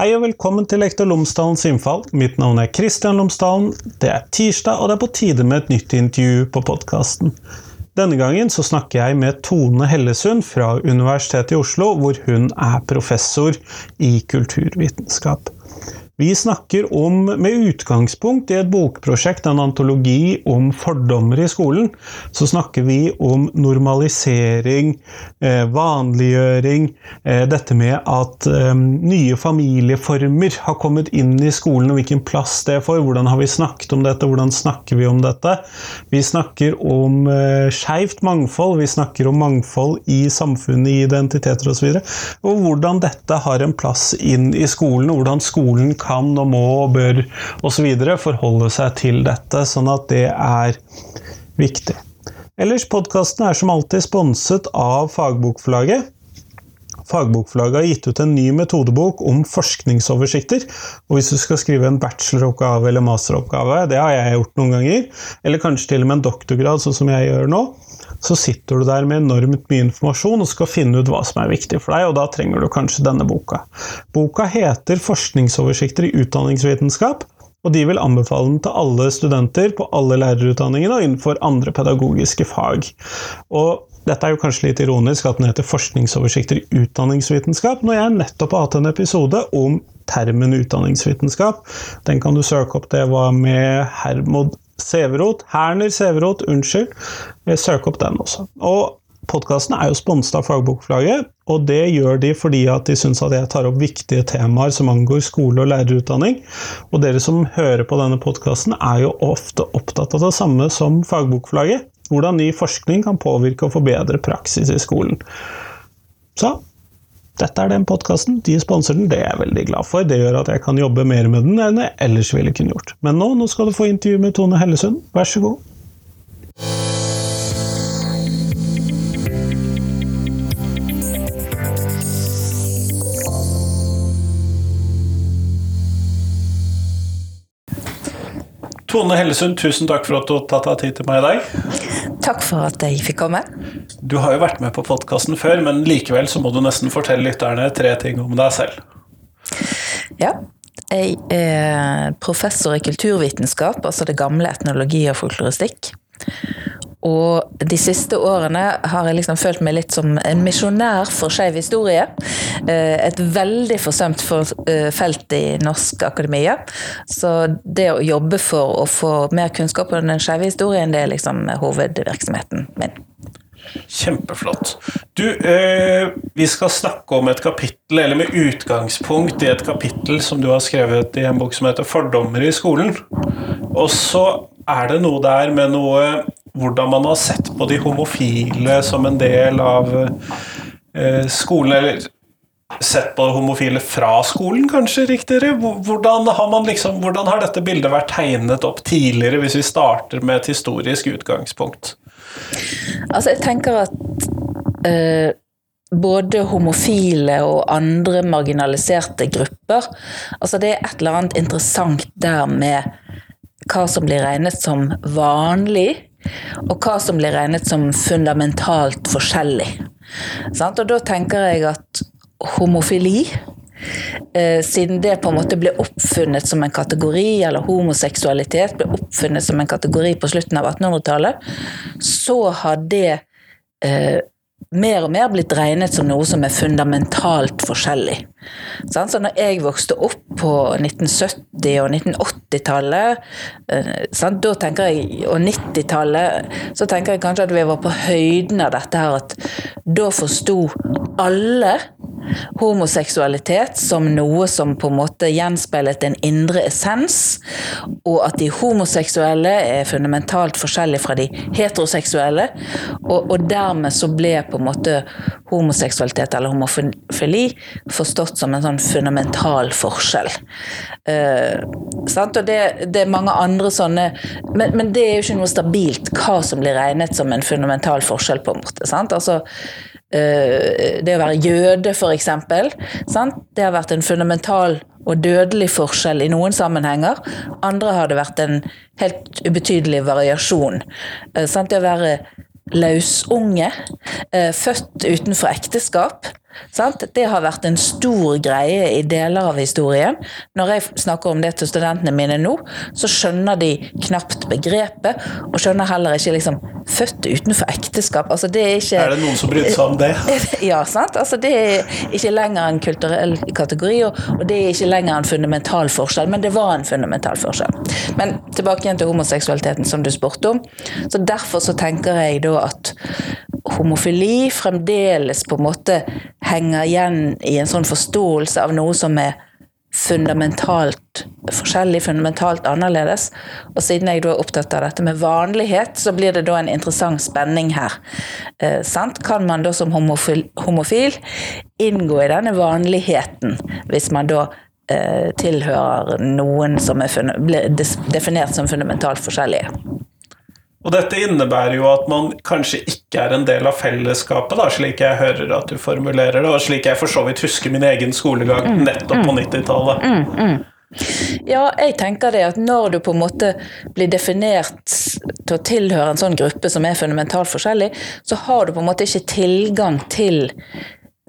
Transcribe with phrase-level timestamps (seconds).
[0.00, 2.06] Hei og velkommen til Lektor Lomsdalens innfall.
[2.16, 3.66] Mitt navn er Kristian Lomsdalen.
[4.00, 7.34] Det er tirsdag, og det er på tide med et nytt intervju på podkasten.
[8.00, 12.80] Denne gangen så snakker jeg med Tone Hellesund fra Universitetet i Oslo, hvor hun er
[12.88, 13.52] professor
[14.00, 15.52] i kulturvitenskap.
[16.20, 21.86] Vi snakker om, med utgangspunkt i et bokprosjekt, en antologi om fordommer i skolen,
[22.36, 24.90] så snakker vi om normalisering,
[25.40, 26.90] eh, vanliggjøring,
[27.24, 32.58] eh, dette med at eh, nye familieformer har kommet inn i skolen, og hvilken plass
[32.68, 33.00] det får.
[33.06, 35.56] Hvordan har vi snakket om dette, hvordan snakker vi om dette?
[36.12, 37.32] Vi snakker om
[37.72, 41.94] skeivt mangfold, vi snakker om mangfold i samfunnet, i identiteter osv.
[41.94, 46.09] Og, så og hvordan dette har en plass inn i skolen, og hvordan skolen kan
[46.10, 47.24] kan og må og bør
[47.66, 47.90] osv.
[48.18, 50.78] forholde seg til dette, sånn at det er
[51.60, 51.96] viktig.
[52.60, 56.10] Ellers, podkasten er som alltid sponset av Fagbokforlaget.
[57.10, 60.66] Fagbokforlaget har gitt ut en ny metodebok om forskningsoversikter.
[61.08, 65.06] og Hvis du skal skrive en bacheloroppgave eller masteroppgave, det har jeg gjort noen ganger,
[65.44, 67.62] eller kanskje til og med en doktorgrad, sånn som jeg gjør nå,
[68.20, 71.52] så sitter du der med enormt mye informasjon og skal finne ut hva som er
[71.52, 73.64] viktig for deg, og da trenger du kanskje denne boka.
[74.14, 77.26] Boka heter 'Forskningsoversikter i utdanningsvitenskap',
[77.64, 82.46] og de vil anbefale den til alle studenter på alle lærerutdanningene og innenfor andre pedagogiske
[82.48, 82.88] fag.
[83.50, 88.16] Og dette er jo kanskje litt ironisk at den heter 'Forskningsoversikter i utdanningsvitenskap', når jeg
[88.16, 91.66] nettopp har hatt en episode om termen utdanningsvitenskap.
[92.04, 92.88] Den kan du søke opp.
[92.90, 95.44] Det var med Hermod Severot.
[95.52, 96.92] Herner Severot, unnskyld.
[97.60, 98.48] Søk opp den også.
[98.58, 99.00] Og
[99.30, 103.34] Podkasten er jo sponset av Fagbokforlaget, og det gjør de fordi at de syns at
[103.36, 106.40] jeg tar opp viktige temaer som angår skole og lærerutdanning.
[106.90, 111.02] Og dere som hører på denne podkasten, er jo ofte opptatt av det samme som
[111.06, 111.86] Fagbokforlaget.
[112.10, 115.20] Hvordan ny forskning kan påvirke og forbedre praksis i skolen.
[116.40, 116.56] Så
[117.40, 120.04] dette er den podkasten, de sponser den, det er jeg veldig glad for.
[120.04, 122.94] Det gjør at jeg kan jobbe mer med den enn jeg ellers ville kunne gjort.
[123.06, 125.58] Men nå, nå skal du få intervju med Tone Hellesund, vær så god.
[138.90, 142.09] Tone Hellesund, tusen takk for at du har tatt deg tid til meg i dag.
[142.30, 143.40] Takk for at jeg fikk komme.
[144.06, 147.26] Du har jo vært med på podkasten før, men likevel så må du nesten fortelle
[147.26, 148.76] lytterne tre ting om deg selv.
[150.20, 150.36] Ja.
[150.90, 155.90] Jeg er professor i kulturvitenskap, altså det gamle etnologi og folkloristikk.
[157.06, 161.56] Og de siste årene har jeg liksom følt meg litt som en misjonær for skeiv
[161.56, 162.04] historie.
[162.68, 164.24] Eh, et veldig forsømt
[164.68, 166.58] eh, felt i norsk akademia.
[167.08, 167.32] Så
[167.64, 171.46] det å jobbe for å få mer kunnskap om den skeive historien, det er liksom
[171.62, 173.00] hovedvirksomheten min.
[173.86, 174.76] Kjempeflott.
[175.14, 180.40] Du, eh, vi skal snakke om et kapittel, eller med utgangspunkt i et kapittel som
[180.40, 182.96] du har skrevet i en bok som heter 'Fordommer i skolen'.
[183.74, 186.24] Og så er det noe der med noe
[186.58, 189.92] hvordan man har sett på de homofile som en del av
[190.94, 192.00] eh, skolen, eller
[192.80, 195.52] sett på homofile fra skolen, kanskje riktigere?
[195.58, 200.40] Hvordan har, liksom, hvordan har dette bildet vært tegnet opp tidligere, hvis vi starter med
[200.40, 201.94] et historisk utgangspunkt?
[203.10, 204.26] Altså, jeg tenker at
[204.86, 205.32] eh,
[205.90, 209.88] både homofile og andre marginaliserte grupper
[210.38, 212.86] Altså, det er et eller annet interessant der med
[213.70, 216.09] hva som blir regnet som vanlig
[216.66, 219.68] og hva som blir regnet som fundamentalt forskjellig.
[220.50, 222.02] Og da tenker jeg at
[222.56, 223.24] homofili
[224.34, 229.44] eh, siden det på en måte ble oppfunnet som en kategori, eller homoseksualitet ble oppfunnet
[229.44, 231.50] som en kategori på slutten av 1800-tallet,
[232.04, 233.20] så har det
[233.84, 234.20] eh,
[234.70, 238.20] mer og mer blitt regnet som noe som er fundamentalt forskjellig.
[238.90, 243.24] Så når jeg vokste opp på 1970- og 1980-tallet,
[243.72, 243.90] eh,
[244.44, 248.72] da tenker jeg, og 90-tallet, så tenker jeg kanskje at vi var på høyden av
[248.76, 249.34] dette her, at
[249.84, 250.62] da forsto
[251.20, 251.74] alle
[252.60, 257.40] homoseksualitet som noe som på en måte gjenspeilet en indre essens,
[258.04, 262.48] og at de homoseksuelle er fundamentalt forskjellige fra de heteroseksuelle,
[263.06, 265.00] og, og dermed så ble på en måte
[265.50, 267.48] homoseksualitet eller homofili
[267.90, 270.30] forstått som en sånn fundamental forskjell.
[271.08, 272.58] Uh, og det,
[272.92, 274.10] det, er mange andre sånne
[274.54, 278.04] men, men, det er jo ikke noe stabilt hva som blir regnet som en fundamental
[278.04, 278.86] forskjell, på en måte.
[278.88, 279.14] sant?
[279.16, 282.28] Altså Eh, det å være jøde, f.eks.
[282.50, 287.20] Det har vært en fundamental og dødelig forskjell i noen sammenhenger.
[287.66, 288.58] Andre har det vært en
[289.00, 290.82] helt ubetydelig variasjon.
[291.46, 291.70] Sant?
[291.70, 292.16] det å være
[292.74, 293.70] lausunge,
[294.32, 296.26] eh, født utenfor ekteskap,
[296.74, 297.04] Sant?
[297.14, 300.18] Det har vært en stor greie i deler av historien.
[300.58, 302.56] Når jeg snakker om det til studentene mine nå,
[302.96, 303.72] så skjønner de
[304.06, 305.20] knapt begrepet,
[305.50, 306.60] og skjønner heller ikke liksom
[306.90, 308.30] født utenfor ekteskap.
[308.32, 310.12] Altså, det er ikke Er det noen som bryr seg om det?
[310.70, 311.16] Ja, sant.
[311.16, 315.28] Altså, det er ikke lenger en kulturell kategori, og, og det er ikke lenger en
[315.28, 317.76] fundamental forskjell, men det var en fundamental forskjell.
[318.20, 320.62] Men tilbake igjen til homoseksualiteten, som du spurte om.
[321.08, 322.94] Så Derfor så tenker jeg da at
[323.76, 326.00] homofili fremdeles på en måte
[326.50, 329.38] henger igjen i en sånn forståelse av noe som er
[329.94, 333.30] fundamentalt forskjellig, fundamentalt annerledes.
[333.74, 336.70] Og siden jeg da er opptatt av dette med vanlighet, så blir det da en
[336.70, 337.96] interessant spenning her.
[338.62, 338.86] Eh?
[339.26, 341.18] Kan man da som homofil, homofil
[341.82, 343.58] inngå i denne vanligheten,
[343.90, 344.46] hvis man da
[344.90, 347.74] eh, tilhører noen som er
[348.14, 349.74] definert som fundamentalt forskjellige?
[350.80, 355.02] Og dette innebærer jo at man kanskje ikke er en del av fellesskapet, da, slik
[355.04, 358.14] jeg hører at du formulerer det, og slik jeg for så vidt husker min egen
[358.16, 360.64] skolegang nettopp på 90-tallet.
[361.46, 363.52] Ja, jeg tenker det at når du på en måte
[363.94, 367.92] blir definert til å tilhøre en sånn gruppe som er fundamentalt forskjellig,
[368.26, 370.48] så har du på en måte ikke tilgang til,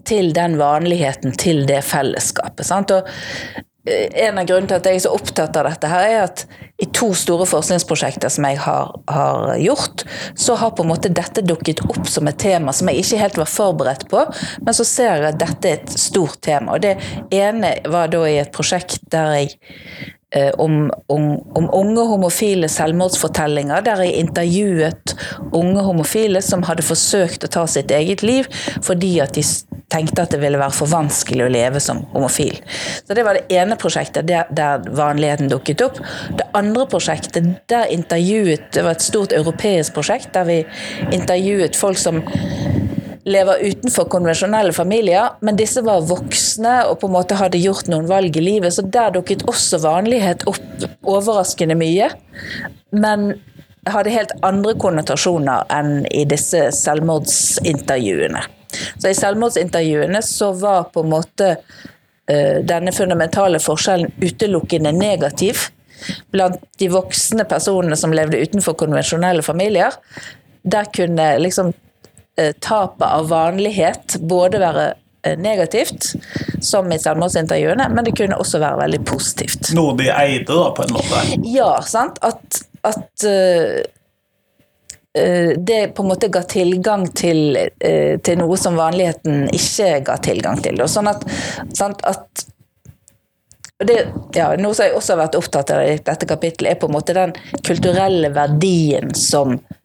[0.08, 2.66] til den vanligheten, til det fellesskapet.
[2.66, 2.96] Sant?
[2.96, 6.44] Og en av grunnene til at jeg er så opptatt av dette, her er at
[6.82, 10.04] i to store forskningsprosjekter som jeg har, har gjort,
[10.38, 13.42] så har på en måte dette dukket opp som et tema som jeg ikke helt
[13.42, 14.24] var forberedt på,
[14.62, 16.78] men så ser jeg at dette er et stort tema.
[16.78, 16.96] Og det
[17.34, 20.10] ene var da i et prosjekt der jeg eh,
[20.58, 21.26] om, om,
[21.60, 25.16] om unge homofile selvmordsfortellinger, der jeg intervjuet
[25.52, 28.48] unge homofile som hadde forsøkt å ta sitt eget liv
[28.86, 29.44] fordi at de
[29.92, 32.62] tenkte at det ville være for vanskelig å leve som homofil.
[33.04, 36.00] Så Det var det ene prosjektet der, der vanligheten dukket opp.
[36.38, 40.58] Det andre prosjektet, der intervjuet Det var et stort europeisk prosjekt der vi
[41.12, 42.22] intervjuet folk som
[43.24, 48.10] lever utenfor konvensjonelle familier, men disse var voksne og på en måte hadde gjort noen
[48.10, 52.10] valg i livet, så der dukket også vanlighet opp overraskende mye.
[52.92, 53.34] Men
[53.90, 58.44] hadde helt andre konnotasjoner enn i disse selvmordsintervjuene.
[58.72, 65.68] Så i selvmordsintervjuene så var på en måte eh, denne fundamentale forskjellen utelukkende negativ.
[66.34, 69.98] Blant de voksne personene som levde utenfor konvensjonelle familier,
[70.62, 71.74] der kunne liksom
[72.64, 74.88] tapet av vanlighet både være
[75.26, 76.14] eh, negativt,
[76.62, 79.72] som i selvmordsintervjuene, men det kunne også være veldig positivt.
[79.78, 81.24] Noe de eide, da, på en måte.
[81.50, 82.22] Ja, sant?
[82.26, 83.82] At, at eh,
[85.18, 90.22] eh, det på en måte ga tilgang til, uh, til noe som vanligheten ikke ga
[90.24, 90.82] tilgang til.
[90.82, 91.28] Og sånn at,
[91.78, 92.48] sant, at
[93.84, 96.90] det, ja, Noe som jeg også har vært opptatt av i dette kapittelet, er på
[96.90, 97.34] en måte den
[97.66, 99.81] kulturelle verdien som eh,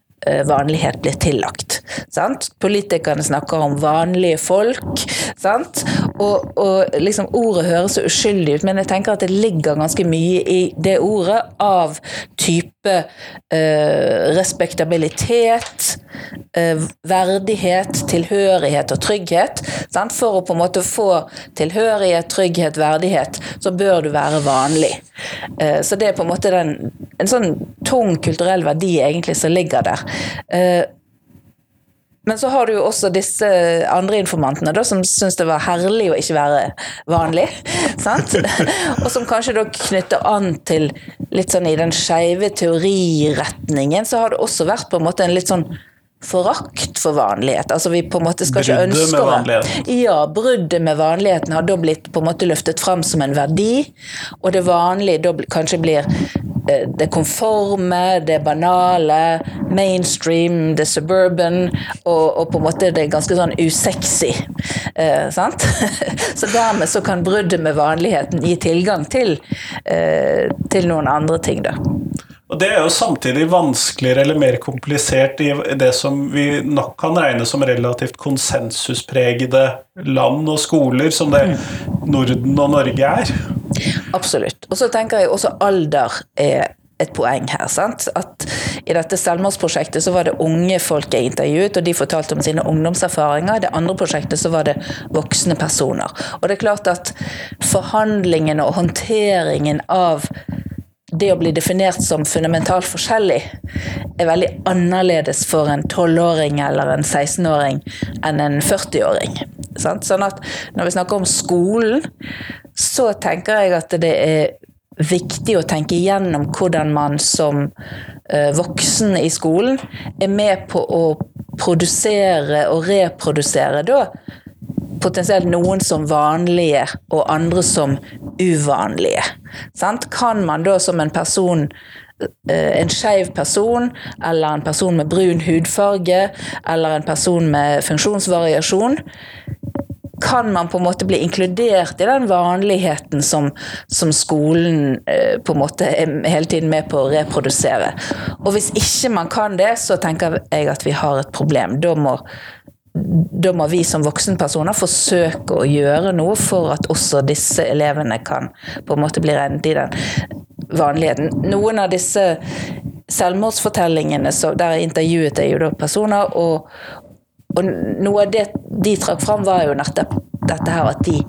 [0.49, 1.81] vanlighet blir tillagt.
[2.12, 2.50] Sant?
[2.62, 5.05] Politikerne snakker om vanlige folk.
[5.38, 5.84] Sant?
[6.19, 10.06] Og, og liksom Ordet høres så uskyldig ut, men jeg tenker at det ligger ganske
[10.08, 11.99] mye i det ordet av
[12.40, 15.97] type eh, respektabilitet,
[16.56, 19.62] eh, verdighet, tilhørighet og trygghet.
[19.93, 20.15] Sant?
[20.17, 21.10] For å på en måte få
[21.58, 24.93] tilhørighet, trygghet, verdighet, så bør du være vanlig.
[25.60, 26.77] Eh, så det er på en måte den,
[27.19, 27.53] en sånn
[27.87, 30.06] tung kulturell verdi egentlig som ligger der.
[32.27, 33.49] Men så har du jo også disse
[33.87, 36.63] andre informantene da, som syns det var herlig å ikke være
[37.11, 37.47] vanlig.
[38.06, 38.35] sant?
[39.05, 40.89] Og som kanskje da knytter an til
[41.35, 45.37] litt sånn i den skeive teoriretningen, så har det også vært på en måte en
[45.37, 45.69] litt sånn
[46.27, 47.73] forakt for vanlighet.
[47.73, 50.01] Altså vi på en måte skal ikke ønske Bruddet med vanligheten.
[50.01, 53.87] Ja, bruddet med vanligheten har da blitt på en måte løftet fram som en verdi,
[54.43, 59.41] og det vanlige da kanskje blir eh, det konforme, det banale,
[59.71, 61.69] mainstream, det suburban,
[62.05, 64.33] og, og på en måte det er ganske sånn usexy.
[64.95, 65.67] Eh, sant?
[66.39, 69.37] Så dermed så kan bruddet med vanligheten gi tilgang til,
[69.85, 71.77] eh, til noen andre ting, da.
[72.46, 77.19] Og det er jo samtidig vanskeligere eller mer komplisert i det som vi nok kan
[77.19, 79.65] regne som relativt konsensuspregede
[80.06, 81.43] land og skoler, som det
[82.06, 83.32] Norden og Norge er.
[84.15, 84.69] Absolutt.
[84.70, 87.67] Og så tenker jeg også alder er et poeng her.
[87.69, 88.06] sant?
[88.17, 88.46] At
[88.86, 92.65] I dette selvmordsprosjektet så var det unge folk jeg intervjuet, og de fortalte om sine
[92.65, 93.58] ungdomserfaringer.
[93.58, 94.79] I det andre prosjektet så var det
[95.12, 96.15] voksne personer.
[96.38, 97.12] Og det er klart at
[97.65, 100.31] forhandlingene og håndteringen av
[101.20, 103.41] det å bli definert som fundamentalt forskjellig
[104.17, 107.82] er veldig annerledes for en 12-åring eller en 16-åring
[108.27, 109.37] enn en 40-åring.
[109.77, 110.41] Sånn at
[110.77, 112.06] når vi snakker om skolen,
[112.77, 114.56] så tenker jeg at det er
[114.96, 119.77] viktig å tenke igjennom hvordan man som eh, voksen i skolen
[120.23, 121.03] er med på å
[121.61, 124.06] produsere og reprodusere da
[125.03, 127.96] potensielt noen som vanlige og andre som
[128.41, 129.24] uvanlige.
[129.79, 130.10] Sant?
[130.15, 131.67] Kan man da som en person
[132.50, 133.91] eh, en skeiv person,
[134.24, 136.29] eller en person med brun hudfarge,
[136.69, 139.00] eller en person med funksjonsvariasjon,
[140.20, 143.50] kan man på en måte bli inkludert i den vanligheten som,
[143.86, 147.93] som skolen eh, på en måte er hele tiden med på å reprodusere.
[148.41, 151.79] Og hvis ikke man kan det, så tenker jeg at vi har et problem.
[151.84, 152.17] Da må,
[152.96, 158.50] da må vi som voksenpersoner forsøke å gjøre noe for at også disse elevene kan
[158.86, 159.96] på en måte bli regnet i den
[160.72, 161.31] vanligheten.
[161.46, 162.24] Noen av disse
[163.12, 166.70] selvmordsfortellingene der intervjuet jeg jo da personer, og,
[167.55, 167.69] og
[168.03, 171.20] noe av det de trakk fram, var jo nettopp dette her at de,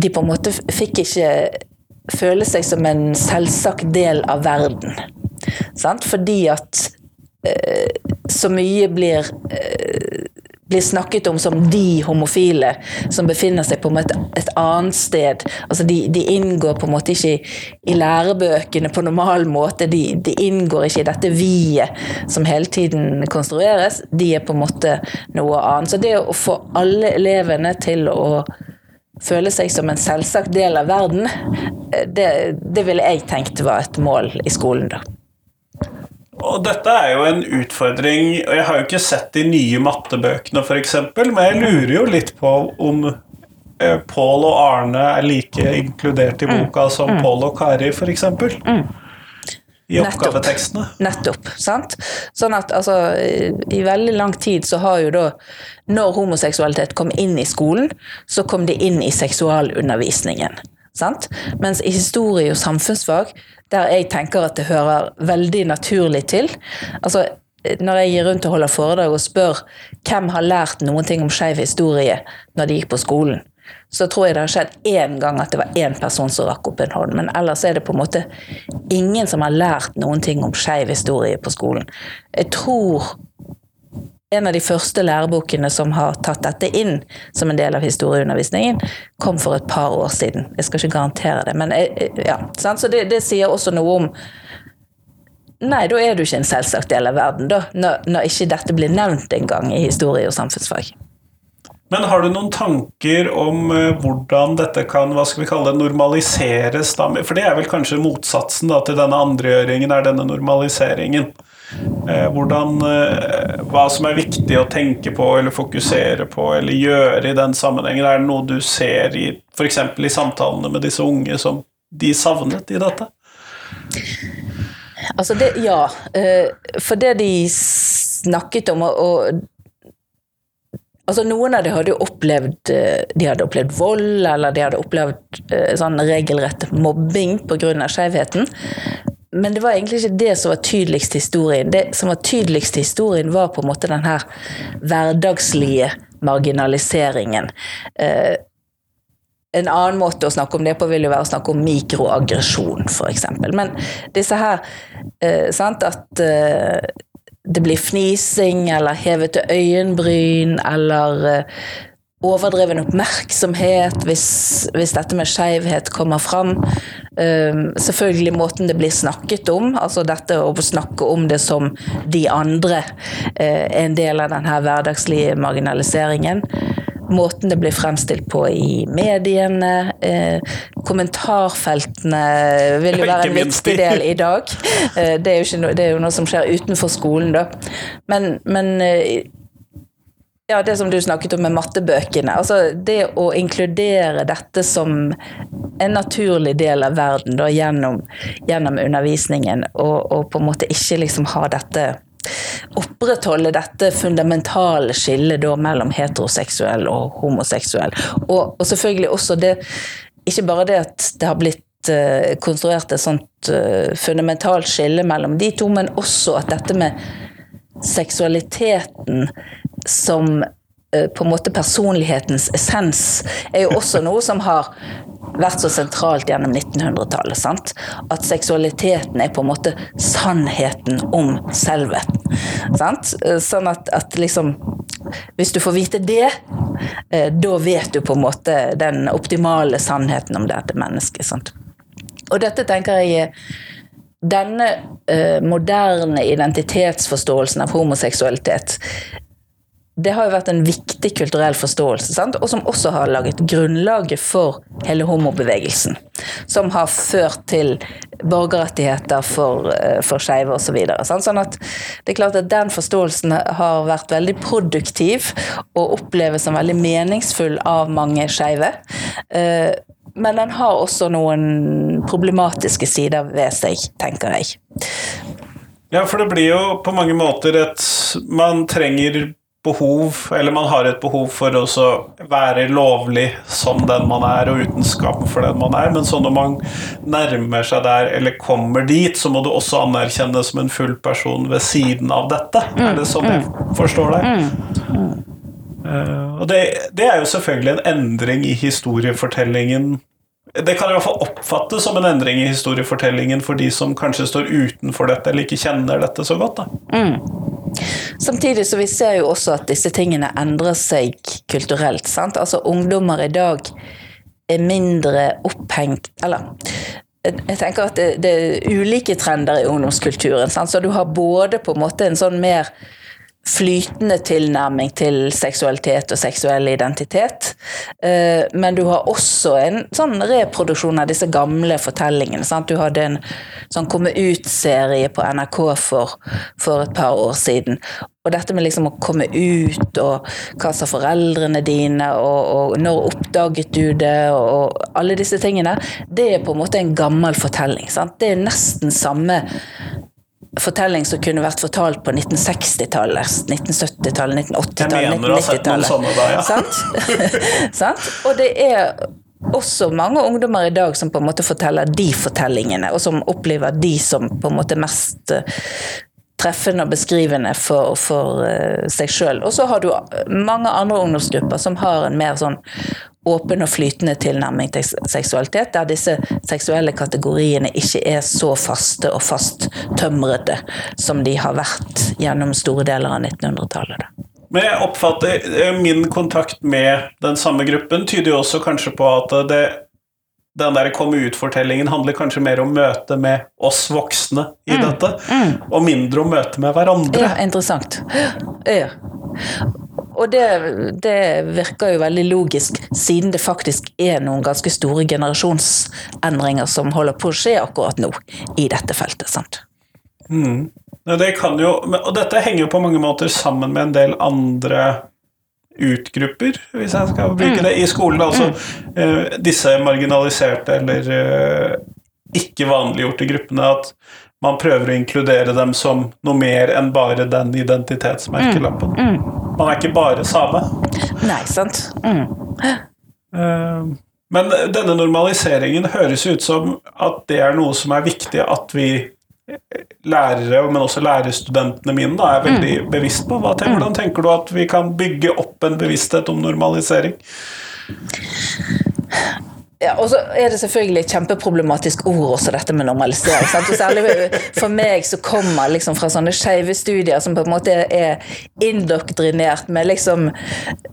[0.00, 1.32] de på en måte fikk ikke
[2.10, 4.96] føle seg som en selvsagt del av verden.
[5.78, 6.04] Sant?
[6.08, 6.88] Fordi at
[7.46, 7.92] eh,
[8.30, 10.09] så mye blir eh,
[10.70, 12.76] blir snakket om som de homofile
[13.10, 15.42] som befinner seg på et, et annet sted.
[15.66, 17.40] Altså de, de, inngår på en måte ikke i,
[17.90, 19.90] i lærebøkene på normal måte.
[19.90, 24.04] De, de inngår ikke i dette vi-et som hele tiden konstrueres.
[24.14, 25.00] De er på en måte
[25.34, 25.90] noe annet.
[25.90, 28.44] Så det å få alle elevene til å
[29.20, 31.26] føle seg som en selvsagt del av verden,
[32.14, 32.30] det,
[32.62, 35.02] det ville jeg tenkt var et mål i skolen, da.
[36.40, 40.62] Og dette er jo en utfordring, og jeg har jo ikke sett de nye mattebøkene
[40.64, 46.42] f.eks., men jeg lurer jo litt på om eh, Pål og Arne er like inkludert
[46.44, 46.56] i mm.
[46.56, 47.20] boka som mm.
[47.24, 48.26] Pål og Kari f.eks.
[48.64, 48.82] Mm.
[49.90, 50.84] I oppgavetekstene.
[51.02, 51.48] Nettopp.
[51.58, 51.96] sant?
[52.36, 55.24] Sånn at altså, i veldig lang tid så har jo da
[55.90, 57.90] Når homoseksualitet kom inn i skolen,
[58.30, 60.60] så kom det inn i seksualundervisningen.
[60.96, 61.28] Sant?
[61.62, 63.34] Mens i historie og samfunnsfag
[63.70, 66.50] der jeg tenker at det hører veldig naturlig til.
[67.04, 67.28] Altså,
[67.80, 69.62] når jeg gir rundt og holder foredrag og spør
[70.08, 72.18] hvem har lært noen ting om skeiv historie
[72.58, 73.42] når de gikk på skolen,
[73.90, 76.70] så tror jeg det har skjedd én gang at det var én person som rakk
[76.70, 77.14] opp en hånd.
[77.18, 78.24] Men ellers er det på en måte
[78.90, 81.86] ingen som har lært noen ting om skeiv historie på skolen.
[82.34, 83.12] Jeg tror
[84.30, 87.00] en av de første lærebokene som har tatt dette inn
[87.34, 88.78] som en del av historieundervisningen,
[89.18, 90.46] kom for et par år siden.
[90.56, 93.96] Jeg skal ikke garantere det, men eh, eh, ja, Så det, det, sier også noe
[93.96, 94.08] om
[95.60, 98.72] Nei, da er du ikke en selvsagt del av verden, da, når, når ikke dette
[98.72, 100.94] blir nevnt engang i historie og samfunnsfag.
[101.92, 105.82] Men har du noen tanker om uh, hvordan dette kan hva skal vi kalle det,
[105.82, 106.94] normaliseres?
[106.96, 107.10] Da?
[107.20, 111.28] For det er vel kanskje motsatsen da, til denne andregjøringen, er denne normaliseringen.
[112.08, 117.30] Eh, hvordan, eh, hva som er viktig å tenke på eller fokusere på eller gjøre
[117.30, 118.06] i den sammenhengen.
[118.06, 119.78] Er det noe du ser i f.eks.
[119.98, 123.06] i samtalene med disse unge som de savnet i dette?
[125.16, 125.84] Altså det, ja.
[126.14, 126.50] Eh,
[126.82, 129.46] for det de snakket om og,
[131.10, 135.40] Altså Noen av dem hadde jo opplevd de hadde opplevd vold, eller de hadde opplevd
[135.80, 137.88] sånn regelrett mobbing pga.
[137.90, 138.46] skjevheten.
[139.36, 141.70] Men det var egentlig ikke det som var tydeligst i historien.
[141.70, 144.24] Det som var tydeligst i historien, var på en måte den her
[144.82, 145.92] hverdagslige
[146.26, 147.50] marginaliseringen.
[147.94, 148.36] Eh,
[149.52, 152.86] en annen måte å snakke om det på vil jo være å snakke om mikroaggresjon,
[152.90, 153.26] f.eks.
[153.54, 153.72] Men
[154.14, 154.62] disse her
[155.22, 156.78] eh, sant, At eh,
[157.50, 161.62] det blir fnising eller hevete øyenbryn eller eh,
[162.20, 164.24] overdreven oppmerksomhet hvis,
[164.74, 166.52] hvis dette med skeivhet kommer fram.
[167.16, 171.72] Um, selvfølgelig måten det blir snakket om, altså dette å snakke om det som
[172.12, 176.44] de andre uh, en del av denne hverdagslige marginaliseringen.
[177.10, 179.72] Måten det blir fremstilt på i mediene.
[180.04, 182.22] Uh, kommentarfeltene
[182.84, 184.44] vil jo være en viktig del i dag.
[184.92, 187.48] Uh, det, er no, det, er jo noe som skjer utenfor skolen, da.
[188.12, 188.76] Men, men
[190.50, 192.34] ja, det som du snakket om med mattebøkene.
[192.34, 195.12] Altså det å inkludere dette som
[195.80, 198.00] en naturlig del av verden da, gjennom,
[198.48, 201.90] gjennom undervisningen, og, og, på en måte ikke liksom ha dette
[202.76, 207.94] Opprettholde dette fundamentale skillet da mellom heteroseksuell og homoseksuell.
[208.26, 209.54] Og, og selvfølgelig også det
[210.28, 215.38] Ikke bare det at det har blitt uh, konstruert et sånt uh, fundamentalt skille mellom
[215.40, 217.00] de to, men også at dette med
[217.84, 219.28] seksualiteten
[219.86, 224.72] som eh, på en måte personlighetens essens, er jo også noe som har
[225.40, 227.38] vært så sentralt gjennom 1900-tallet.
[227.38, 227.72] sant?
[228.10, 232.10] At seksualiteten er på en måte sannheten om selvet.
[232.78, 233.14] sant?
[233.24, 234.56] Eh, sånn at, at liksom
[235.36, 236.28] Hvis du får vite det,
[237.10, 241.26] eh, da vet du på en måte den optimale sannheten om dette mennesket.
[241.26, 241.52] sant?
[242.30, 243.32] Og dette tenker jeg
[244.20, 244.68] denne
[245.08, 248.78] eh, moderne identitetsforståelsen av homoseksualitet
[250.00, 252.38] det har jo vært en viktig kulturell forståelse, sant?
[252.40, 255.98] og som også har laget grunnlaget for hele homobevegelsen.
[256.50, 257.74] Som har ført til
[258.20, 260.78] borgerrettigheter for, eh, for skeive osv.
[261.04, 261.58] Så sånn at
[262.04, 265.32] det er klart at den forståelsen har vært veldig produktiv
[265.74, 268.72] og oppleves som veldig meningsfull av mange skeive.
[270.14, 274.56] Men den har også noen problematiske sider ved seg, tenker jeg.
[275.90, 277.82] Ja, for det blir jo på mange måter et
[278.30, 279.32] Man trenger
[279.64, 281.64] behov, eller man har et behov for å
[282.30, 286.20] være lovlig som den man er, og uten skam for den man er, men så
[286.24, 286.54] når man
[287.04, 291.44] nærmer seg der, eller kommer dit, så må du også anerkjennes som en full person
[291.52, 292.64] ved siden av dette.
[292.72, 293.74] Mm, er det sånn jeg mm.
[293.76, 294.30] forstår deg?
[294.30, 295.29] Mm,
[295.84, 296.60] uh, og det,
[296.92, 299.98] det, er jo selvfølgelig en endring i historiefortellingen
[300.54, 304.26] det kan i hvert fall oppfattes som en endring i historiefortellingen for de som kanskje
[304.26, 306.64] står utenfor dette, eller ikke kjenner dette så godt.
[306.90, 307.20] Mm.
[308.18, 311.14] Samtidig så vi ser jo også at disse tingene endrer seg
[311.50, 312.08] kulturelt.
[312.10, 312.40] sant?
[312.40, 313.62] Altså Ungdommer i dag
[314.50, 316.50] er mindre opphengt Eller
[317.22, 320.50] jeg tenker at det, det er ulike trender i ungdomskulturen.
[320.50, 320.72] Sant?
[320.72, 322.72] Så du har både på en måte en sånn mer
[323.48, 327.54] flytende tilnærming til seksualitet og seksuell identitet.
[328.04, 332.44] Eh, men du har også en sånn reproduksjon av disse gamle fortellingene.
[332.44, 332.68] Sant?
[332.68, 333.18] Du hadde en
[333.72, 336.18] sånn komme ut-serie på NRK for,
[336.60, 337.80] for, et par år siden.
[338.26, 340.28] Og dette med liksom å komme ut, og
[340.60, 345.78] hva sa foreldrene dine, og, og når oppdaget du det, og, og, alle disse tingene,
[346.12, 347.88] det er på en måte en gammel fortelling.
[347.88, 348.18] Sant?
[348.20, 349.40] Det er nesten samme
[350.58, 355.86] fortelling som kunne vært fortalt på 1960-tallet, 1970-tallet, 1980-tallet, 1990-tallet.
[357.78, 358.10] Sant?
[358.26, 358.94] Og det er
[359.54, 363.72] også mange ungdommer i dag som på en måte forteller de fortellingene, og som opplever
[363.78, 365.60] de som på en måte mest eh,
[366.40, 369.42] treffende og beskrivende for, for uh, seg sjøl.
[369.44, 369.90] Og så har du
[370.32, 372.58] mange andre ungdomsgrupper som har en mer sånn
[373.28, 376.16] åpen og flytende tilnærming til seksualitet, der disse
[376.48, 380.56] seksuelle kategoriene ikke er så faste og fasttømrede
[380.96, 384.08] som de har vært gjennom store deler av 1900-tallet.
[384.50, 389.06] Men jeg oppfatter eh, min kontakt med den samme gruppen tyder jo også kanskje på
[389.20, 389.60] at det,
[390.58, 394.82] den der komme ut-fortellingen handler kanskje mer om møtet med oss voksne i mm.
[394.82, 395.52] dette, mm.
[395.70, 397.22] og mindre om møtet med hverandre.
[397.22, 398.00] Ja, interessant.
[398.66, 398.90] Ja.
[400.20, 400.42] Og det,
[401.02, 401.20] det,
[401.54, 407.30] virker jo veldig logisk, siden det faktisk er noen ganske store generasjonsendringer som holder på
[407.30, 408.10] å skje akkurat nå
[408.58, 409.30] i dette feltet.
[409.30, 409.62] sant?
[410.28, 410.68] Mm.
[411.18, 414.82] Det kan jo, og dette henger jo på mange måter sammen med en del andre
[415.80, 417.66] utgrupper, hvis jeg skal bruke mm.
[417.66, 418.22] det, i skolen.
[418.24, 421.76] Altså uh, disse marginaliserte eller uh,
[422.36, 423.70] ikke vanliggjorte gruppene.
[423.78, 423.94] At
[424.44, 428.94] man prøver å inkludere dem som noe mer enn bare den identitetsmerkelappen.
[428.96, 429.16] Mm.
[429.16, 429.40] Mm.
[429.58, 430.62] Man er ikke bare same.
[431.26, 431.82] Nei, sant.
[432.04, 432.22] Mm.
[433.36, 433.90] Uh,
[434.30, 438.90] men denne normaliseringen høres ut som at det er noe som er viktig at vi
[440.04, 442.90] lærere, men også lærerstudentene mine, da, er veldig mm.
[442.92, 443.40] bevisst på.
[443.42, 443.76] Hva, mm.
[443.76, 447.16] hvordan tenker du at vi kan bygge opp en bevissthet om normalisering?
[449.80, 453.46] Ja, og så er det selvfølgelig et kjempeproblematisk ord også, dette med normalisering.
[453.48, 453.70] Sant?
[453.72, 454.02] Og særlig
[454.58, 458.20] for meg som kommer liksom fra sånne skeive studier som på en måte er
[458.60, 460.28] indoktrinert med liksom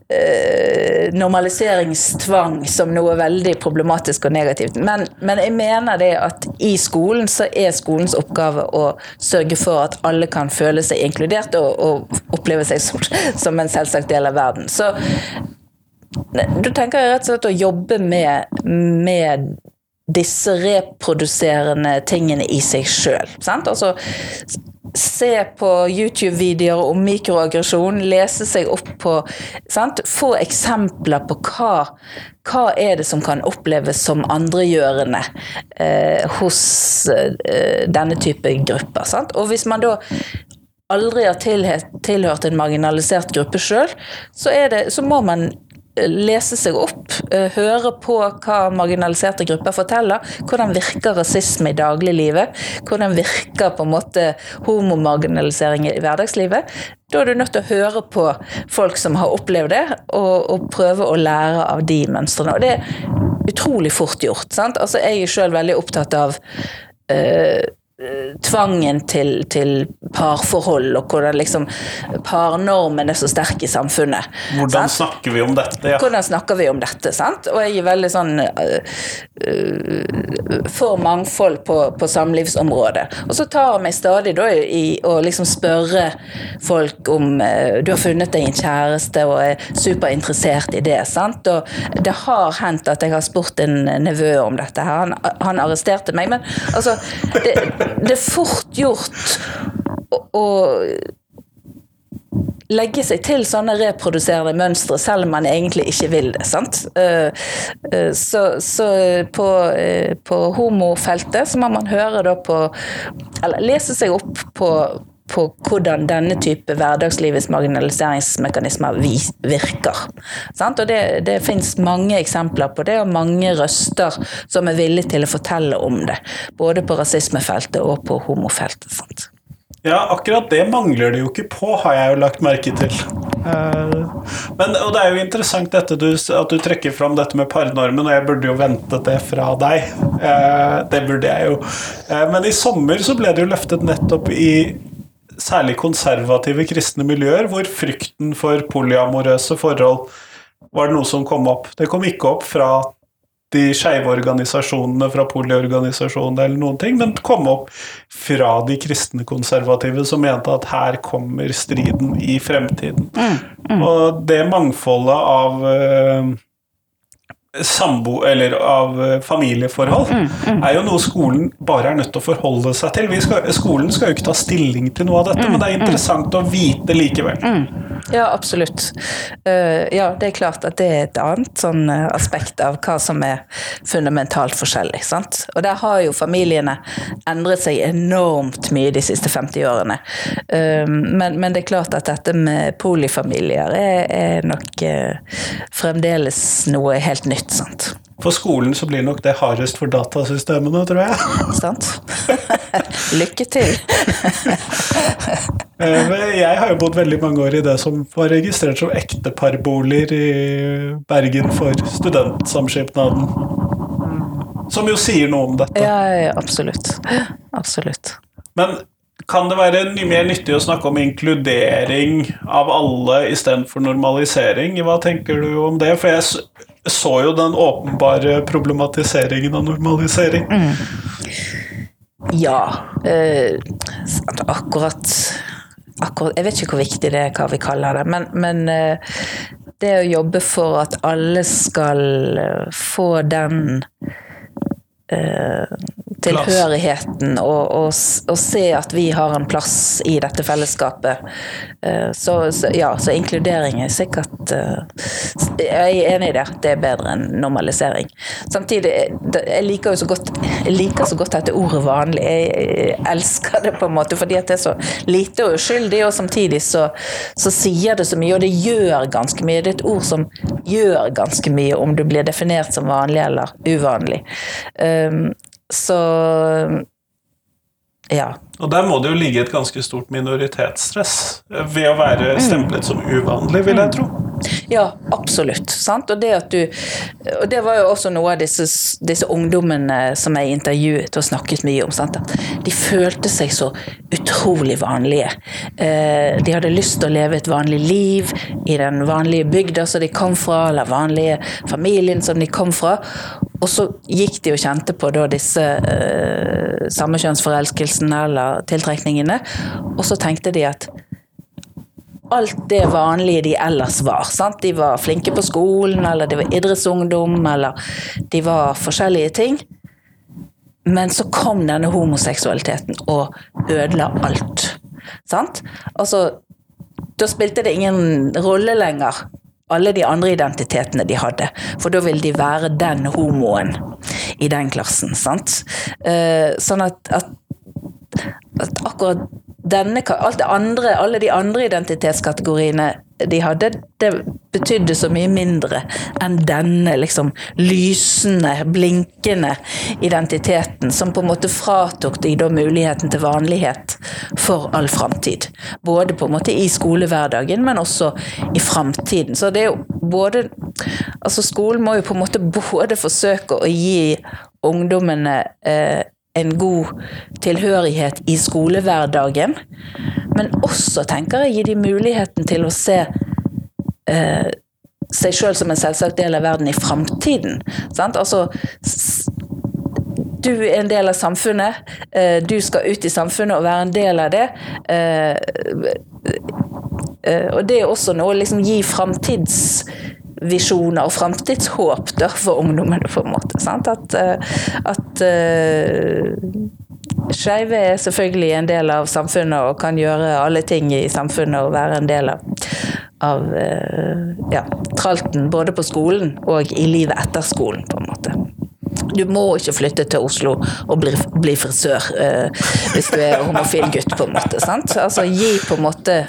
[0.10, 4.80] eh, normaliseringstvang som noe veldig problematisk og negativt.
[4.80, 8.86] Men, men, jeg mener det at i skolen så er skolens oppgave å
[9.18, 13.04] sørge for at alle kan føle seg inkludert og, og oppleve seg som,
[13.38, 14.72] som en selvsagt del av verden.
[14.72, 14.94] Så
[16.34, 19.50] da tenker jeg rett og slett å jobbe med, med
[20.08, 23.36] disse reproduserende tingene i seg sjøl.
[23.44, 23.94] Altså
[24.98, 29.14] se på YouTube-videoer om mikroaggresjon, lese seg opp på
[29.72, 30.02] sant?
[30.08, 31.74] Få eksempler på hva,
[32.50, 35.24] hva er det som kan oppleves som andregjørende
[35.78, 36.60] eh, hos
[37.14, 39.08] eh, denne type grupper.
[39.08, 39.36] Sant?
[39.38, 39.98] Og hvis man da
[40.94, 43.92] aldri har tilhørt, en marginalisert gruppe sjøl,
[44.32, 44.54] så,
[44.94, 45.50] så må man
[46.06, 50.36] lese seg opp, eh, høre på hva marginaliserte grupper forteller.
[50.48, 52.56] Hvordan virker rasisme i dagliglivet?
[52.88, 54.28] Hvordan virker på en måte
[54.68, 56.74] homomarginalisering i hverdagslivet?
[57.12, 58.26] Da er du nødt til å høre på
[58.70, 62.58] folk som har opplevd det, og, og prøve å lære av de mønstrene.
[62.58, 64.52] Og det er utrolig fort gjort.
[64.54, 64.80] Sant?
[64.82, 67.62] Altså, jeg er sjøl veldig opptatt av uh,
[68.46, 71.66] tvangen til, til, parforhold, og hvordan liksom
[72.26, 74.30] parnormen er så sterk i samfunnet.
[74.54, 74.94] Hvordan sant?
[74.96, 75.82] snakker vi om dette?
[75.82, 75.98] Ja.
[76.02, 77.50] Hvordan snakker vi om dette, sant?
[77.50, 78.78] Og jeg er veldig sånn uh,
[79.44, 83.08] uh, for mangfold på, på, samlivsområdet.
[83.28, 86.06] Og så tar jeg meg stadig da i å liksom spørre
[86.64, 91.50] folk om uh, du har funnet deg en kjæreste og er superinteressert i det, sant?
[91.50, 91.66] Og
[92.06, 95.04] det har hendt at jeg har spurt en nevø om dette her.
[95.04, 96.46] Han, han arresterte meg, men
[96.78, 96.96] altså
[97.36, 97.58] det,
[98.04, 99.38] det er fort gjort
[100.12, 100.46] å, å
[102.74, 106.46] legge seg til sånne reproduserende mønstre, selv om man egentlig ikke vil det.
[106.48, 106.84] sant?
[107.00, 107.30] Eh,
[107.92, 108.88] eh, så, så
[109.34, 112.66] på, eh, på homofeltet så må man høre da på
[113.46, 114.70] Eller lese seg opp på
[115.28, 120.04] på hvordan denne type hverdagslivets marginaliseringsmekanismer virker.
[120.68, 124.16] Og det, det fins mange eksempler på det, og mange røster
[124.48, 126.20] som er villige til å fortelle om det.
[126.60, 128.92] Både på rasismefeltet og på homofeltet.
[128.94, 129.30] Sant?
[129.88, 132.96] Ja, akkurat det mangler det jo ikke på, har jeg jo lagt merke til.
[133.48, 133.94] Eh,
[134.58, 138.12] men, og det er jo interessant du, at du trekker fram dette med parnormen, og
[138.12, 139.88] jeg burde jo ventet det fra deg.
[140.18, 141.62] Eh, det burde jeg jo.
[142.10, 144.52] Eh, men i sommer så ble det jo løftet nettopp i
[145.42, 150.08] særlig konservative kristne miljøer, hvor frykten for polyamorøse forhold
[150.74, 151.70] var det noe som kom opp.
[151.78, 152.70] Det kom ikke opp fra
[153.56, 157.70] de skeive organisasjonene, fra polyorganisasjonene eller noen ting, men kom opp
[158.12, 163.08] fra de kristne konservative som mente at her kommer striden i fremtiden.
[163.16, 163.38] Mm,
[163.70, 163.86] mm.
[163.88, 166.34] Og det mangfoldet av uh,
[167.62, 170.64] sambo- eller av eh, familieforhold, mm, mm.
[170.64, 173.10] er jo noe skolen bare er nødt til å forholde seg til.
[173.24, 175.78] Skal, skolen skal jo ikke ta stilling til noe av dette, mm, men det er
[175.78, 175.86] mm.
[175.86, 177.40] interessant å vite likevel.
[178.12, 178.92] Ja, absolutt.
[179.48, 182.98] Uh, ja, det er klart at det er et annet sånn uh, aspekt av hva
[183.02, 183.44] som er
[183.88, 185.04] fundamentalt forskjellig.
[185.06, 185.44] sant?
[185.56, 186.78] Og der har jo familiene
[187.30, 190.00] endret seg enormt mye de siste 50 årene.
[190.48, 194.84] Uh, men, men, det er klart at dette med polifamilier er, er nok
[195.74, 196.40] fremdeles
[196.72, 197.92] noe helt nytt sant?
[198.22, 201.18] For skolen så blir nok det hardest for datasystemene, tror jeg.
[201.62, 201.86] Sant.
[203.14, 203.76] Lykke til.
[205.78, 210.14] Eh, jeg har jo bodd veldig mange år i det som var registrert som ekteparboliger
[210.14, 213.28] i Bergen for Studentsamskipnaden.
[214.74, 215.80] Som jo sier noe om dette.
[215.82, 216.98] Ja, ja absolutt.
[217.56, 218.18] Absolutt.
[218.60, 218.80] Men
[219.28, 224.78] kan det være mer nyttig å snakke om inkludering av alle istedenfor normalisering?
[224.86, 225.94] Hva tenker du om det?
[226.02, 226.24] For jeg
[226.88, 230.46] så jo den åpenbare problematiseringen av normalisering.
[230.48, 230.72] Mm.
[232.38, 232.62] Ja.
[233.06, 233.60] Eh,
[234.48, 235.12] akkurat,
[236.04, 239.14] akkurat, Jeg vet ikke hvor viktig det er hva vi kaller det, men, men eh,
[239.82, 242.02] det å jobbe for at alle skal
[242.42, 243.84] eh, få den
[245.08, 247.94] tilhørigheten og, og,
[248.28, 251.18] og, se at vi har en plass i dette fellesskapet.
[251.86, 254.80] Eh, så, så ja, så inkludering er sikkert eh,
[255.62, 256.46] Jeg er enig i det.
[256.64, 258.10] Det er bedre enn normalisering.
[258.52, 258.92] Samtidig,
[259.38, 260.34] jeg liker jo så godt,
[260.66, 262.26] jeg liker så godt dette ordet vanlig.
[262.26, 264.76] Jeg elsker det på en måte fordi at det er så
[265.08, 266.88] lite og uskyldig, og samtidig så,
[267.40, 269.64] så sier det så mye, og det gjør ganske mye.
[269.64, 270.28] Det er et ord som
[270.68, 274.24] gjør ganske mye om du blir definert som vanlig eller uvanlig.
[274.82, 274.97] Um,
[275.74, 275.98] så
[278.10, 278.30] ja.
[278.60, 282.44] Og der må det jo ligge et ganske stort minoritetsstress ved å være mm.
[282.46, 284.08] stemplet som uvanlig, vil jeg tro.
[284.70, 285.72] Ja, absolutt.
[285.72, 286.12] Sant?
[286.12, 286.60] Og det at du
[287.42, 288.66] Og det var jo også noe av disse,
[289.04, 291.92] disse ungdommene som jeg intervjuet og snakket mye om.
[291.92, 292.20] Sant?
[292.64, 293.72] De følte seg så
[294.14, 295.32] utrolig vanlige.
[295.76, 298.32] Eh, de hadde lyst til å leve et vanlig liv
[298.66, 302.98] i den vanlige bygda som de kom fra, eller vanlige familien som de kom fra.
[303.60, 309.42] Og så gikk de og kjente på da disse eh, samekjønnsforelskelsene eller tiltrekningene,
[309.96, 310.90] og så tenkte de at
[312.34, 314.24] alt det vanlige de ellers var.
[314.30, 314.62] Sant?
[314.62, 317.90] De var flinke på skolen, eller de var idrettsungdom, eller
[318.32, 319.60] de var forskjellige ting.
[320.88, 323.36] Men så kom denne homoseksualiteten og
[323.70, 324.70] ødela alt.
[325.28, 325.64] Sant?
[325.96, 326.40] Altså,
[327.20, 329.26] da spilte det ingen rolle lenger
[329.70, 331.50] alle de andre identitetene de hadde.
[331.82, 333.74] For da ville de være den homoen
[334.40, 335.16] i den klassen.
[335.16, 335.62] sant?
[336.06, 337.28] Uh, sånn at, at,
[338.64, 339.28] at, akkurat
[339.72, 342.94] denne alt det andre, alle de andre identitetskategoriene
[343.26, 344.12] de hadde, det
[344.54, 345.80] betydde så mye mindre
[346.22, 349.56] enn denne liksom lysende, blinkende
[350.06, 353.98] identiteten, som på en måte fratok de da muligheten til vanlighet
[354.38, 355.50] for all framtid.
[355.82, 358.12] Både på en måte i skolehverdagen, men også
[358.54, 359.36] i framtiden.
[359.36, 360.48] Så det er jo både
[361.26, 364.14] Altså skolen må jo på en måte både forsøke å gi
[364.64, 366.06] ungdommene eh,
[366.38, 366.94] en god
[367.44, 369.56] tilhørighet i skolehverdagen.
[370.38, 373.00] Men også, tenker jeg, gi de muligheten til å se
[374.10, 374.50] eh,
[375.14, 377.62] seg sjøl som en selvsagt del av verden i framtiden.
[377.98, 378.48] Altså,
[380.44, 381.82] du er en del av samfunnet.
[382.12, 384.46] Eh, du skal ut i samfunnet og være en del av det.
[384.90, 385.36] Eh,
[387.24, 389.86] eh, og det er også noe å liksom gi framtids
[390.42, 393.60] visjoner og framtidshåp for ungdommene, på en måte.
[393.62, 393.88] Sant?
[393.88, 394.38] At, eh,
[394.86, 396.36] at uh,
[397.34, 401.74] skeive er selvfølgelig en del av samfunnet og kan gjøre alle ting i samfunnet og
[401.76, 402.46] være en del av,
[403.26, 404.66] av uh, ja,
[404.98, 408.38] tralten både på skolen og i livet etter skolen, på en måte.
[409.18, 413.90] Du må ikke flytte til Oslo og bli, bli frisør uh, hvis du er homofil
[413.94, 414.62] gutt, på en måte.
[414.64, 414.98] Sant?
[415.02, 416.22] Altså gi på en måte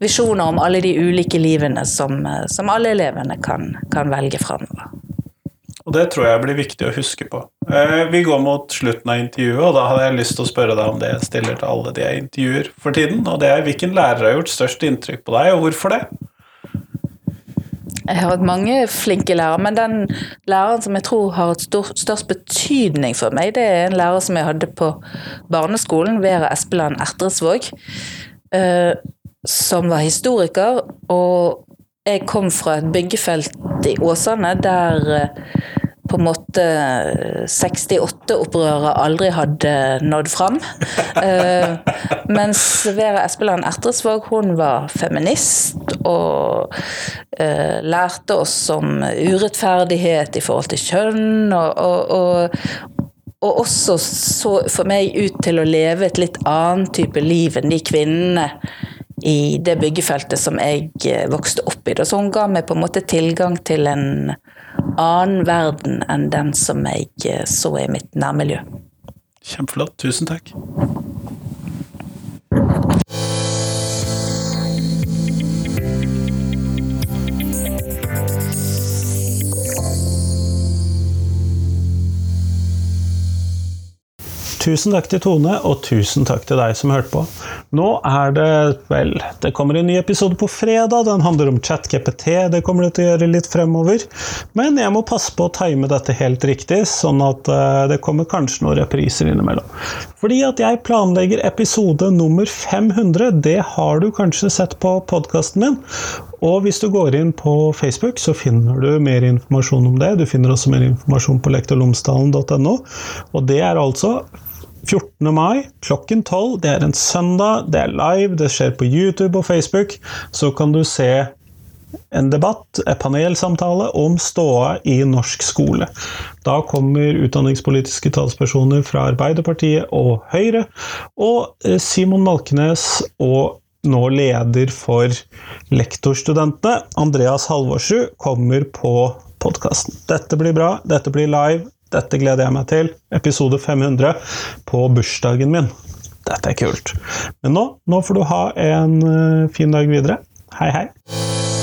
[0.00, 4.90] visjoner om alle de ulike livene som, eh, som alle elevene kan, kan velge framover.
[5.84, 7.42] Og det tror jeg blir viktig å huske på.
[7.68, 10.76] Eh, vi går mot slutten av intervjuet, og da hadde jeg lyst til å spørre
[10.78, 13.26] deg om det jeg stiller til alle de jeg intervjuer for tiden.
[13.28, 16.06] Og det er hvilken lærer har gjort størst inntrykk på deg, og hvorfor det?
[18.04, 19.94] Jeg har hatt mange flinke lærere, men den
[20.48, 24.36] læreren som jeg tror har hatt størst betydning for meg, det er en lærer som
[24.40, 24.90] jeg hadde på
[25.52, 27.70] barneskolen, Vera Espeland Ertresvåg.
[29.44, 31.64] Som var historiker, og
[32.04, 35.54] jeg kom fra et byggefelt i Åsane der eh,
[36.08, 36.64] på en måte
[37.48, 39.72] 68-opprøret aldri hadde
[40.04, 40.58] nådd fram.
[41.16, 41.80] Uh,
[42.28, 42.60] mens
[42.94, 50.84] Vera Espeland Ertresvåg hun var feminist og uh, lærte oss om urettferdighet i forhold til
[50.84, 51.56] kjønn.
[51.56, 53.08] Og, og, og,
[53.44, 57.72] og også så for meg ut til å leve et litt annet type liv enn
[57.72, 58.50] de kvinnene
[59.22, 61.96] i det byggefeltet som jeg eh, vokste opp i.
[62.02, 64.34] Så hun ga meg på en måte tilgang til en
[64.98, 68.62] annen verden enn den som jeg eh, så i mitt nærmiljø.
[69.44, 69.96] Kjempeflott.
[70.00, 70.54] Tusen takk.
[84.64, 87.22] Tusen takk til Tone, og tusen takk til deg som hørte på.
[87.76, 88.52] Nå er det
[88.88, 89.10] vel
[89.42, 91.04] Det kommer en ny episode på fredag.
[91.04, 92.24] Den handler om ChatGPT.
[92.54, 94.06] Det kommer det til å gjøre litt fremover.
[94.56, 98.24] Men jeg må passe på å time dette helt riktig, sånn at eh, det kommer
[98.30, 99.68] kanskje noen repriser innimellom.
[100.22, 103.42] Fordi at jeg planlegger episode nummer 500.
[103.44, 105.76] Det har du kanskje sett på podkasten min.
[106.40, 110.14] Og hvis du går inn på Facebook, så finner du mer informasjon om det.
[110.22, 112.74] Du finner også mer informasjon på lektorlomsdalen.no.
[113.36, 114.22] Og det er altså
[114.86, 115.34] 14.
[115.34, 116.60] mai klokken 12.
[116.62, 119.96] Det er en søndag, det er live, det skjer på YouTube og Facebook.
[120.32, 121.26] Så kan du se
[122.10, 125.88] en debatt, en panelsamtale om ståa i norsk skole.
[126.46, 130.64] Da kommer utdanningspolitiske talspersoner fra Arbeiderpartiet og Høyre,
[131.16, 135.12] og eh, Simon Malkenes og nå leder for
[135.74, 138.94] lektorstudentene, Andreas Halvorsrud, kommer på
[139.44, 139.98] podkasten.
[140.08, 142.92] Dette blir bra, dette blir live, dette gleder jeg meg til.
[143.14, 144.14] Episode 500
[144.68, 145.70] på bursdagen min.
[146.24, 146.94] Dette er kult.
[147.44, 150.22] Men nå, nå får du ha en eh, fin dag videre.
[150.58, 151.53] Hei, hei.